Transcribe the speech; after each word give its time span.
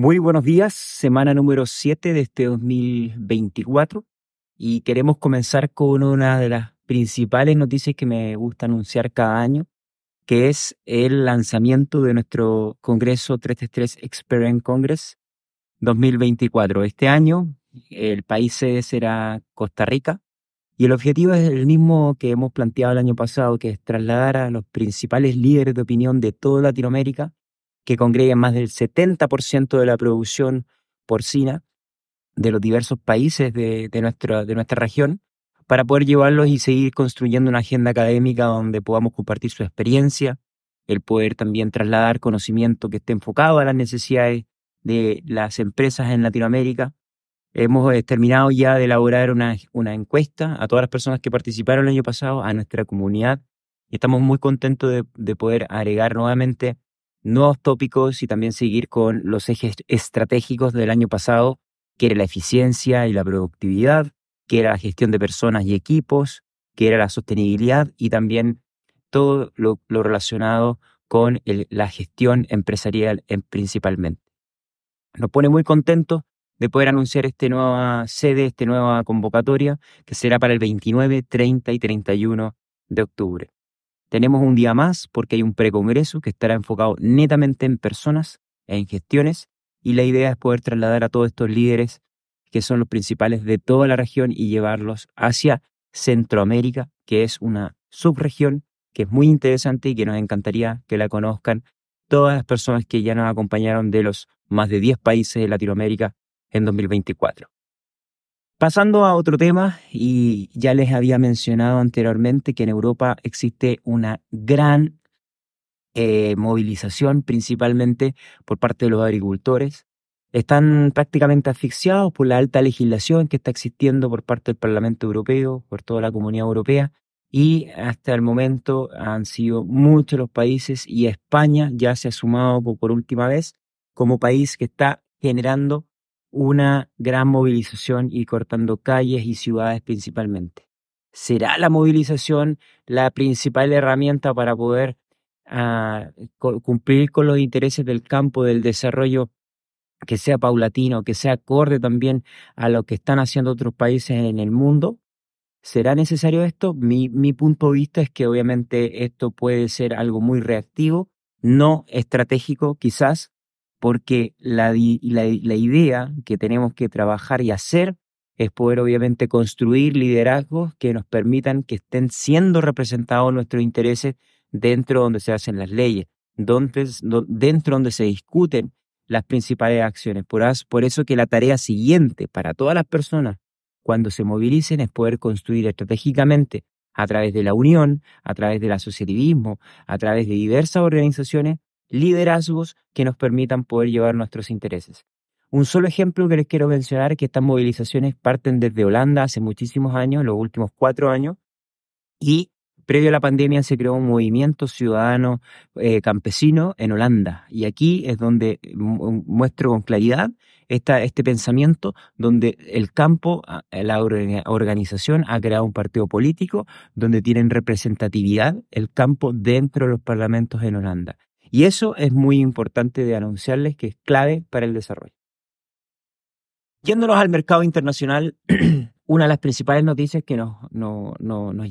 Muy 0.00 0.18
buenos 0.18 0.44
días, 0.44 0.72
semana 0.72 1.34
número 1.34 1.66
7 1.66 2.14
de 2.14 2.20
este 2.20 2.46
2024 2.46 4.06
y 4.56 4.80
queremos 4.80 5.18
comenzar 5.18 5.70
con 5.72 6.02
una 6.02 6.40
de 6.40 6.48
las 6.48 6.72
principales 6.86 7.54
noticias 7.54 7.94
que 7.94 8.06
me 8.06 8.34
gusta 8.34 8.64
anunciar 8.64 9.12
cada 9.12 9.42
año, 9.42 9.66
que 10.24 10.48
es 10.48 10.74
el 10.86 11.26
lanzamiento 11.26 12.00
de 12.00 12.14
nuestro 12.14 12.78
Congreso 12.80 13.36
333 13.36 13.98
Experience 14.02 14.62
Congress 14.62 15.18
2024. 15.80 16.84
Este 16.84 17.06
año 17.06 17.54
el 17.90 18.22
país 18.22 18.54
será 18.54 19.42
Costa 19.52 19.84
Rica 19.84 20.22
y 20.78 20.86
el 20.86 20.92
objetivo 20.92 21.34
es 21.34 21.46
el 21.46 21.66
mismo 21.66 22.14
que 22.18 22.30
hemos 22.30 22.52
planteado 22.52 22.92
el 22.92 22.98
año 22.98 23.14
pasado, 23.14 23.58
que 23.58 23.68
es 23.68 23.80
trasladar 23.80 24.38
a 24.38 24.50
los 24.50 24.64
principales 24.64 25.36
líderes 25.36 25.74
de 25.74 25.82
opinión 25.82 26.20
de 26.20 26.32
toda 26.32 26.62
Latinoamérica 26.62 27.34
que 27.90 27.96
congreguen 27.96 28.38
más 28.38 28.54
del 28.54 28.68
70% 28.68 29.76
de 29.76 29.84
la 29.84 29.96
producción 29.96 30.64
porcina 31.06 31.64
de 32.36 32.52
los 32.52 32.60
diversos 32.60 33.00
países 33.00 33.52
de, 33.52 33.90
nuestra, 34.00 34.44
de 34.44 34.54
nuestra 34.54 34.78
región, 34.78 35.22
para 35.66 35.84
poder 35.84 36.06
llevarlos 36.06 36.46
y 36.46 36.60
seguir 36.60 36.92
construyendo 36.94 37.50
una 37.50 37.58
agenda 37.58 37.90
académica 37.90 38.44
donde 38.44 38.80
podamos 38.80 39.12
compartir 39.12 39.50
su 39.50 39.64
experiencia, 39.64 40.38
el 40.86 41.00
poder 41.00 41.34
también 41.34 41.72
trasladar 41.72 42.20
conocimiento 42.20 42.90
que 42.90 42.98
esté 42.98 43.12
enfocado 43.12 43.58
a 43.58 43.64
las 43.64 43.74
necesidades 43.74 44.44
de 44.84 45.24
las 45.26 45.58
empresas 45.58 46.12
en 46.12 46.22
Latinoamérica. 46.22 46.94
Hemos 47.54 47.92
eh, 47.92 48.04
terminado 48.04 48.52
ya 48.52 48.76
de 48.76 48.84
elaborar 48.84 49.32
una, 49.32 49.56
una 49.72 49.94
encuesta 49.94 50.56
a 50.60 50.68
todas 50.68 50.84
las 50.84 50.90
personas 50.90 51.18
que 51.18 51.32
participaron 51.32 51.86
el 51.86 51.94
año 51.94 52.04
pasado, 52.04 52.44
a 52.44 52.54
nuestra 52.54 52.84
comunidad, 52.84 53.40
y 53.88 53.96
estamos 53.96 54.20
muy 54.20 54.38
contentos 54.38 54.92
de, 54.92 55.02
de 55.16 55.34
poder 55.34 55.66
agregar 55.70 56.14
nuevamente 56.14 56.76
nuevos 57.22 57.58
tópicos 57.60 58.22
y 58.22 58.26
también 58.26 58.52
seguir 58.52 58.88
con 58.88 59.22
los 59.24 59.48
ejes 59.48 59.74
estratégicos 59.88 60.72
del 60.72 60.90
año 60.90 61.08
pasado, 61.08 61.60
que 61.98 62.06
era 62.06 62.16
la 62.16 62.24
eficiencia 62.24 63.06
y 63.06 63.12
la 63.12 63.24
productividad, 63.24 64.12
que 64.46 64.60
era 64.60 64.70
la 64.70 64.78
gestión 64.78 65.10
de 65.10 65.18
personas 65.18 65.64
y 65.64 65.74
equipos, 65.74 66.42
que 66.74 66.88
era 66.88 66.98
la 66.98 67.08
sostenibilidad 67.08 67.92
y 67.96 68.10
también 68.10 68.62
todo 69.10 69.52
lo, 69.56 69.78
relacionado 69.88 70.78
con 71.08 71.40
la 71.44 71.88
gestión 71.88 72.46
empresarial 72.48 73.24
en, 73.28 73.42
principalmente. 73.42 74.22
Nos 75.18 75.30
pone 75.30 75.48
muy 75.48 75.64
contentos 75.64 76.22
de 76.58 76.70
poder 76.70 76.88
anunciar 76.88 77.26
esta 77.26 77.48
nueva 77.48 78.06
sede, 78.06 78.46
esta 78.46 78.64
nueva 78.64 79.02
convocatoria, 79.02 79.78
que 80.04 80.14
será 80.14 80.38
para 80.38 80.52
el 80.52 80.58
29, 80.58 81.22
30 81.22 81.72
y 81.72 81.78
31 81.78 82.56
de 82.88 83.02
octubre. 83.02 83.50
Tenemos 84.10 84.42
un 84.42 84.56
día 84.56 84.74
más 84.74 85.06
porque 85.06 85.36
hay 85.36 85.42
un 85.44 85.54
precongreso 85.54 86.20
que 86.20 86.30
estará 86.30 86.54
enfocado 86.54 86.96
netamente 86.98 87.64
en 87.64 87.78
personas, 87.78 88.40
en 88.66 88.86
gestiones, 88.86 89.48
y 89.82 89.92
la 89.92 90.02
idea 90.02 90.30
es 90.30 90.36
poder 90.36 90.60
trasladar 90.60 91.04
a 91.04 91.08
todos 91.08 91.28
estos 91.28 91.48
líderes 91.48 92.02
que 92.50 92.60
son 92.60 92.80
los 92.80 92.88
principales 92.88 93.44
de 93.44 93.58
toda 93.58 93.86
la 93.86 93.94
región 93.94 94.32
y 94.32 94.48
llevarlos 94.48 95.08
hacia 95.14 95.62
Centroamérica, 95.92 96.90
que 97.06 97.22
es 97.22 97.40
una 97.40 97.76
subregión 97.88 98.64
que 98.92 99.04
es 99.04 99.10
muy 99.10 99.28
interesante 99.28 99.88
y 99.88 99.94
que 99.94 100.06
nos 100.06 100.16
encantaría 100.16 100.82
que 100.88 100.98
la 100.98 101.08
conozcan 101.08 101.62
todas 102.08 102.34
las 102.34 102.44
personas 102.44 102.84
que 102.86 103.02
ya 103.02 103.14
nos 103.14 103.30
acompañaron 103.30 103.92
de 103.92 104.02
los 104.02 104.26
más 104.48 104.68
de 104.68 104.80
10 104.80 104.98
países 104.98 105.40
de 105.40 105.48
Latinoamérica 105.48 106.16
en 106.50 106.64
2024. 106.64 107.48
Pasando 108.60 109.06
a 109.06 109.14
otro 109.14 109.38
tema, 109.38 109.80
y 109.90 110.50
ya 110.52 110.74
les 110.74 110.92
había 110.92 111.18
mencionado 111.18 111.78
anteriormente 111.78 112.52
que 112.52 112.64
en 112.64 112.68
Europa 112.68 113.16
existe 113.22 113.78
una 113.84 114.20
gran 114.30 115.00
eh, 115.94 116.34
movilización, 116.36 117.22
principalmente 117.22 118.14
por 118.44 118.58
parte 118.58 118.84
de 118.84 118.90
los 118.90 119.02
agricultores. 119.02 119.86
Están 120.32 120.92
prácticamente 120.94 121.48
asfixiados 121.48 122.12
por 122.12 122.26
la 122.26 122.36
alta 122.36 122.60
legislación 122.60 123.28
que 123.28 123.36
está 123.36 123.50
existiendo 123.50 124.10
por 124.10 124.24
parte 124.24 124.50
del 124.50 124.58
Parlamento 124.58 125.06
Europeo, 125.06 125.64
por 125.70 125.82
toda 125.82 126.02
la 126.02 126.12
comunidad 126.12 126.44
europea, 126.44 126.92
y 127.30 127.68
hasta 127.70 128.12
el 128.12 128.20
momento 128.20 128.90
han 128.92 129.24
sido 129.24 129.64
muchos 129.64 130.18
los 130.18 130.28
países 130.28 130.84
y 130.86 131.06
España 131.06 131.70
ya 131.72 131.96
se 131.96 132.08
ha 132.08 132.12
sumado 132.12 132.60
por 132.76 132.92
última 132.92 133.26
vez 133.26 133.54
como 133.94 134.18
país 134.18 134.58
que 134.58 134.66
está 134.66 135.02
generando 135.18 135.86
una 136.30 136.90
gran 136.98 137.28
movilización 137.28 138.08
y 138.10 138.24
cortando 138.24 138.76
calles 138.76 139.24
y 139.24 139.34
ciudades 139.34 139.82
principalmente. 139.82 140.68
¿Será 141.12 141.58
la 141.58 141.70
movilización 141.70 142.58
la 142.86 143.10
principal 143.10 143.72
herramienta 143.72 144.32
para 144.32 144.54
poder 144.54 144.96
ah, 145.46 146.10
cumplir 146.38 147.10
con 147.10 147.26
los 147.26 147.38
intereses 147.38 147.84
del 147.84 148.02
campo, 148.02 148.44
del 148.44 148.62
desarrollo 148.62 149.30
que 150.06 150.16
sea 150.16 150.38
paulatino, 150.38 151.02
que 151.02 151.14
sea 151.14 151.32
acorde 151.32 151.80
también 151.80 152.24
a 152.54 152.68
lo 152.68 152.84
que 152.84 152.94
están 152.94 153.18
haciendo 153.18 153.50
otros 153.50 153.74
países 153.74 154.16
en 154.16 154.38
el 154.38 154.50
mundo? 154.50 154.98
¿Será 155.62 155.94
necesario 155.94 156.42
esto? 156.44 156.72
Mi, 156.72 157.08
mi 157.08 157.32
punto 157.32 157.72
de 157.72 157.78
vista 157.78 158.00
es 158.00 158.10
que 158.10 158.26
obviamente 158.26 159.04
esto 159.04 159.30
puede 159.30 159.68
ser 159.68 159.94
algo 159.94 160.20
muy 160.20 160.40
reactivo, 160.40 161.10
no 161.42 161.84
estratégico 161.88 162.76
quizás, 162.76 163.30
porque 163.80 164.34
la, 164.38 164.72
la, 164.72 165.24
idea 165.24 166.12
que 166.24 166.36
tenemos 166.36 166.74
que 166.74 166.88
trabajar 166.88 167.40
y 167.40 167.50
hacer 167.50 167.96
es 168.36 168.50
poder 168.50 168.78
obviamente 168.78 169.26
construir 169.26 169.96
liderazgos 169.96 170.74
que 170.78 170.92
nos 170.92 171.06
permitan 171.06 171.62
que 171.62 171.76
estén 171.76 172.10
siendo 172.10 172.60
representados 172.60 173.32
nuestros 173.32 173.62
intereses 173.62 174.14
dentro 174.52 175.00
donde 175.00 175.20
se 175.20 175.32
hacen 175.32 175.58
las 175.58 175.70
leyes, 175.70 176.06
donde, 176.36 176.88
dentro 177.26 177.74
donde 177.74 177.90
se 177.90 178.04
discuten 178.04 178.72
las 179.06 179.24
principales 179.24 179.82
acciones. 179.82 180.24
Por, 180.24 180.42
por 180.68 180.84
eso 180.84 181.04
que 181.04 181.16
la 181.16 181.26
tarea 181.26 181.56
siguiente 181.56 182.28
para 182.28 182.54
todas 182.54 182.74
las 182.74 182.84
personas 182.84 183.38
cuando 183.82 184.10
se 184.10 184.24
movilicen 184.24 184.80
es 184.80 184.90
poder 184.90 185.18
construir 185.18 185.66
estratégicamente 185.66 186.64
a 186.92 187.06
través 187.06 187.32
de 187.32 187.42
la 187.42 187.54
unión, 187.54 188.02
a 188.22 188.34
través 188.34 188.60
del 188.60 188.72
asociativismo, 188.72 189.58
a 189.86 189.96
través 189.96 190.28
de 190.28 190.34
diversas 190.34 190.82
organizaciones, 190.82 191.58
liderazgos 191.90 192.76
que 192.94 193.04
nos 193.04 193.16
permitan 193.16 193.64
poder 193.64 193.90
llevar 193.90 194.14
nuestros 194.14 194.50
intereses. 194.50 195.04
Un 195.50 195.64
solo 195.64 195.88
ejemplo 195.88 196.28
que 196.28 196.36
les 196.36 196.46
quiero 196.46 196.68
mencionar 196.68 197.12
es 197.12 197.18
que 197.18 197.24
estas 197.24 197.42
movilizaciones 197.42 198.14
parten 198.14 198.60
desde 198.60 198.84
Holanda 198.84 199.24
hace 199.24 199.40
muchísimos 199.40 199.96
años, 199.96 200.24
los 200.24 200.36
últimos 200.36 200.70
cuatro 200.74 201.10
años, 201.10 201.36
y 202.20 202.50
previo 202.86 203.08
a 203.08 203.12
la 203.12 203.20
pandemia 203.20 203.62
se 203.62 203.76
creó 203.76 203.94
un 203.94 204.06
movimiento 204.06 204.68
ciudadano 204.68 205.40
eh, 205.76 206.00
campesino 206.00 206.74
en 206.78 206.92
Holanda. 206.92 207.46
Y 207.48 207.64
aquí 207.64 208.04
es 208.06 208.16
donde 208.16 208.60
muestro 208.74 209.70
con 209.70 209.82
claridad 209.82 210.30
este 210.68 211.24
pensamiento 211.24 211.94
donde 212.16 212.56
el 212.68 212.92
campo, 212.92 213.42
la 213.72 214.02
organización 214.46 215.24
ha 215.26 215.40
creado 215.40 215.64
un 215.64 215.72
partido 215.72 216.06
político 216.06 216.66
donde 216.94 217.22
tienen 217.22 217.50
representatividad 217.50 218.54
el 218.70 218.90
campo 218.90 219.32
dentro 219.32 219.86
de 219.86 219.92
los 219.92 220.00
parlamentos 220.00 220.62
en 220.62 220.76
Holanda. 220.76 221.16
Y 221.50 221.64
eso 221.64 221.96
es 221.96 222.12
muy 222.12 222.38
importante 222.38 223.04
de 223.04 223.16
anunciarles 223.16 223.76
que 223.76 223.88
es 223.88 223.96
clave 224.04 224.44
para 224.50 224.66
el 224.66 224.74
desarrollo. 224.74 225.14
Yéndonos 226.82 227.16
al 227.16 227.28
mercado 227.28 227.62
internacional, 227.62 228.36
una 229.06 229.24
de 229.24 229.28
las 229.28 229.38
principales 229.38 229.84
noticias 229.84 230.22
que 230.24 230.36
nos, 230.36 230.56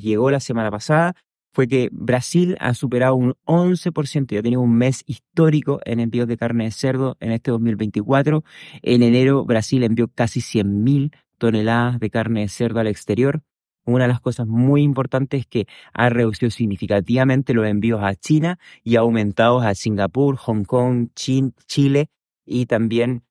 llegó 0.00 0.30
la 0.30 0.40
semana 0.40 0.70
pasada 0.70 1.16
fue 1.52 1.66
que 1.66 1.88
Brasil 1.90 2.56
ha 2.60 2.74
superado 2.74 3.16
un 3.16 3.34
11%, 3.44 4.32
ya 4.32 4.42
tenido 4.42 4.60
un 4.60 4.76
mes 4.76 5.02
histórico 5.06 5.80
en 5.84 5.98
envíos 5.98 6.28
de 6.28 6.36
carne 6.36 6.64
de 6.64 6.70
cerdo 6.70 7.16
en 7.18 7.32
este 7.32 7.50
2024. 7.50 8.44
En 8.82 9.02
enero 9.02 9.44
Brasil 9.44 9.82
envió 9.82 10.06
casi 10.06 10.40
100.000 10.40 11.12
toneladas 11.38 11.98
de 11.98 12.10
carne 12.10 12.42
de 12.42 12.48
cerdo 12.48 12.78
al 12.78 12.86
exterior. 12.86 13.42
Una 13.90 14.04
de 14.04 14.08
las 14.08 14.20
cosas 14.20 14.46
muy 14.46 14.82
importantes 14.82 15.40
es 15.40 15.46
que 15.46 15.66
ha 15.92 16.08
reducido 16.10 16.50
significativamente 16.50 17.54
los 17.54 17.66
envíos 17.66 18.00
a 18.02 18.14
China 18.14 18.58
y 18.84 18.94
ha 18.94 19.00
aumentado 19.00 19.60
a 19.60 19.74
Singapur, 19.74 20.36
Hong 20.36 20.64
Kong, 20.64 21.08
Chile 21.14 22.08
y 22.46 22.66
también 22.66 23.24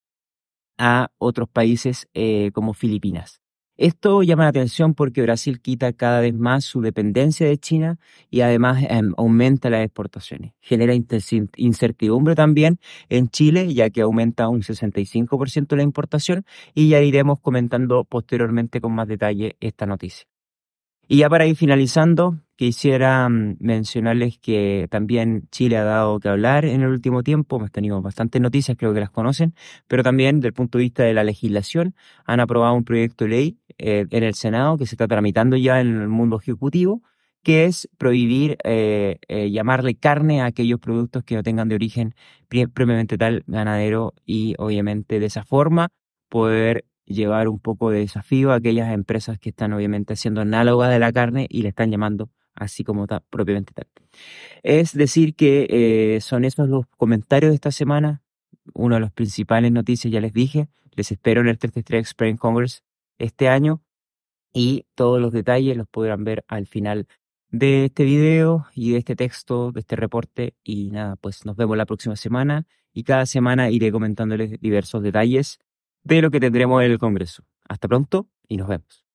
a 0.77 1.11
otros 1.17 1.47
países 1.47 2.07
eh, 2.13 2.51
como 2.53 2.73
Filipinas. 2.73 3.41
Esto 3.77 4.21
llama 4.23 4.43
la 4.43 4.49
atención 4.49 4.93
porque 4.93 5.21
Brasil 5.21 5.61
quita 5.61 5.93
cada 5.93 6.19
vez 6.19 6.33
más 6.33 6.65
su 6.65 6.81
dependencia 6.81 7.47
de 7.47 7.57
China 7.57 7.97
y 8.29 8.41
además 8.41 8.83
em, 8.89 9.13
aumenta 9.15 9.69
las 9.69 9.85
exportaciones. 9.85 10.51
Genera 10.59 10.93
incertidumbre 10.93 12.35
también 12.35 12.79
en 13.07 13.29
Chile, 13.29 13.73
ya 13.73 13.89
que 13.89 14.01
aumenta 14.01 14.49
un 14.49 14.63
65% 14.63 15.77
la 15.77 15.83
importación 15.83 16.43
y 16.73 16.89
ya 16.89 16.99
iremos 16.99 17.39
comentando 17.39 18.03
posteriormente 18.03 18.81
con 18.81 18.93
más 18.93 19.07
detalle 19.07 19.55
esta 19.61 19.85
noticia. 19.85 20.27
Y 21.11 21.17
ya 21.17 21.29
para 21.29 21.47
ir 21.47 21.55
finalizando, 21.55 22.37
quisiera 22.55 23.27
mm, 23.27 23.57
mencionarles 23.59 24.37
que 24.37 24.87
también 24.91 25.47
Chile 25.49 25.77
ha 25.77 25.83
dado 25.83 26.19
que 26.19 26.29
hablar 26.29 26.65
en 26.65 26.83
el 26.83 26.89
último 26.89 27.23
tiempo, 27.23 27.55
hemos 27.57 27.71
tenido 27.71 27.99
bastantes 27.99 28.39
noticias, 28.39 28.77
creo 28.77 28.93
que 28.93 28.99
las 28.99 29.09
conocen, 29.09 29.55
pero 29.87 30.03
también 30.03 30.35
desde 30.35 30.49
el 30.49 30.53
punto 30.53 30.77
de 30.77 30.83
vista 30.83 31.01
de 31.01 31.15
la 31.15 31.23
legislación 31.23 31.95
han 32.25 32.39
aprobado 32.39 32.75
un 32.75 32.83
proyecto 32.83 33.25
de 33.25 33.29
ley 33.31 33.57
eh, 33.79 34.05
en 34.11 34.23
el 34.23 34.35
Senado 34.35 34.77
que 34.77 34.85
se 34.85 34.93
está 34.93 35.07
tramitando 35.07 35.57
ya 35.57 35.81
en 35.81 35.99
el 35.99 36.09
mundo 36.09 36.37
ejecutivo, 36.37 37.01
que 37.41 37.65
es 37.65 37.89
prohibir 37.97 38.59
eh, 38.63 39.17
eh, 39.29 39.49
llamarle 39.49 39.95
carne 39.95 40.41
a 40.43 40.45
aquellos 40.45 40.79
productos 40.79 41.23
que 41.23 41.33
no 41.33 41.41
tengan 41.41 41.69
de 41.69 41.75
origen 41.75 42.13
previamente 42.49 43.17
tal 43.17 43.43
ganadero 43.47 44.13
y 44.27 44.53
obviamente 44.59 45.19
de 45.19 45.25
esa 45.25 45.43
forma 45.43 45.89
poder 46.29 46.85
llevar 47.09 47.47
un 47.49 47.59
poco 47.59 47.91
de 47.91 47.99
desafío 47.99 48.51
a 48.51 48.55
aquellas 48.55 48.93
empresas 48.93 49.39
que 49.39 49.49
están 49.49 49.73
obviamente 49.73 50.13
haciendo 50.13 50.41
análoga 50.41 50.87
de 50.89 50.99
la 50.99 51.11
carne 51.11 51.47
y 51.49 51.63
le 51.63 51.69
están 51.69 51.91
llamando 51.91 52.29
así 52.55 52.83
como 52.83 53.03
está 53.03 53.21
propiamente 53.29 53.73
tal. 53.73 53.87
Es 54.63 54.93
decir, 54.93 55.35
que 55.35 55.67
eh, 55.69 56.21
son 56.21 56.45
esos 56.45 56.69
los 56.69 56.85
comentarios 56.97 57.51
de 57.51 57.55
esta 57.55 57.71
semana. 57.71 58.21
Una 58.73 58.95
de 58.95 59.01
las 59.01 59.11
principales 59.11 59.71
noticias, 59.71 60.11
ya 60.11 60.21
les 60.21 60.33
dije. 60.33 60.69
Les 60.95 61.11
espero 61.11 61.41
en 61.41 61.47
el 61.47 61.57
33 61.57 61.99
Experience 61.99 62.39
Congress 62.39 62.83
este 63.17 63.47
año 63.49 63.81
y 64.53 64.85
todos 64.95 65.21
los 65.21 65.31
detalles 65.31 65.77
los 65.77 65.87
podrán 65.87 66.23
ver 66.23 66.43
al 66.47 66.67
final 66.67 67.07
de 67.49 67.85
este 67.85 68.03
video 68.03 68.67
y 68.75 68.91
de 68.91 68.97
este 68.99 69.15
texto, 69.15 69.71
de 69.71 69.79
este 69.79 69.95
reporte. 69.95 70.55
Y 70.63 70.91
nada, 70.91 71.15
pues 71.15 71.45
nos 71.45 71.55
vemos 71.55 71.77
la 71.77 71.85
próxima 71.85 72.15
semana 72.15 72.67
y 72.93 73.03
cada 73.03 73.25
semana 73.25 73.69
iré 73.69 73.91
comentándoles 73.91 74.59
diversos 74.59 75.01
detalles 75.01 75.59
de 76.15 76.21
lo 76.21 76.31
que 76.31 76.39
tendremos 76.39 76.83
en 76.83 76.91
el 76.91 76.99
Congreso. 76.99 77.43
Hasta 77.67 77.87
pronto 77.87 78.27
y 78.47 78.57
nos 78.57 78.67
vemos. 78.67 79.08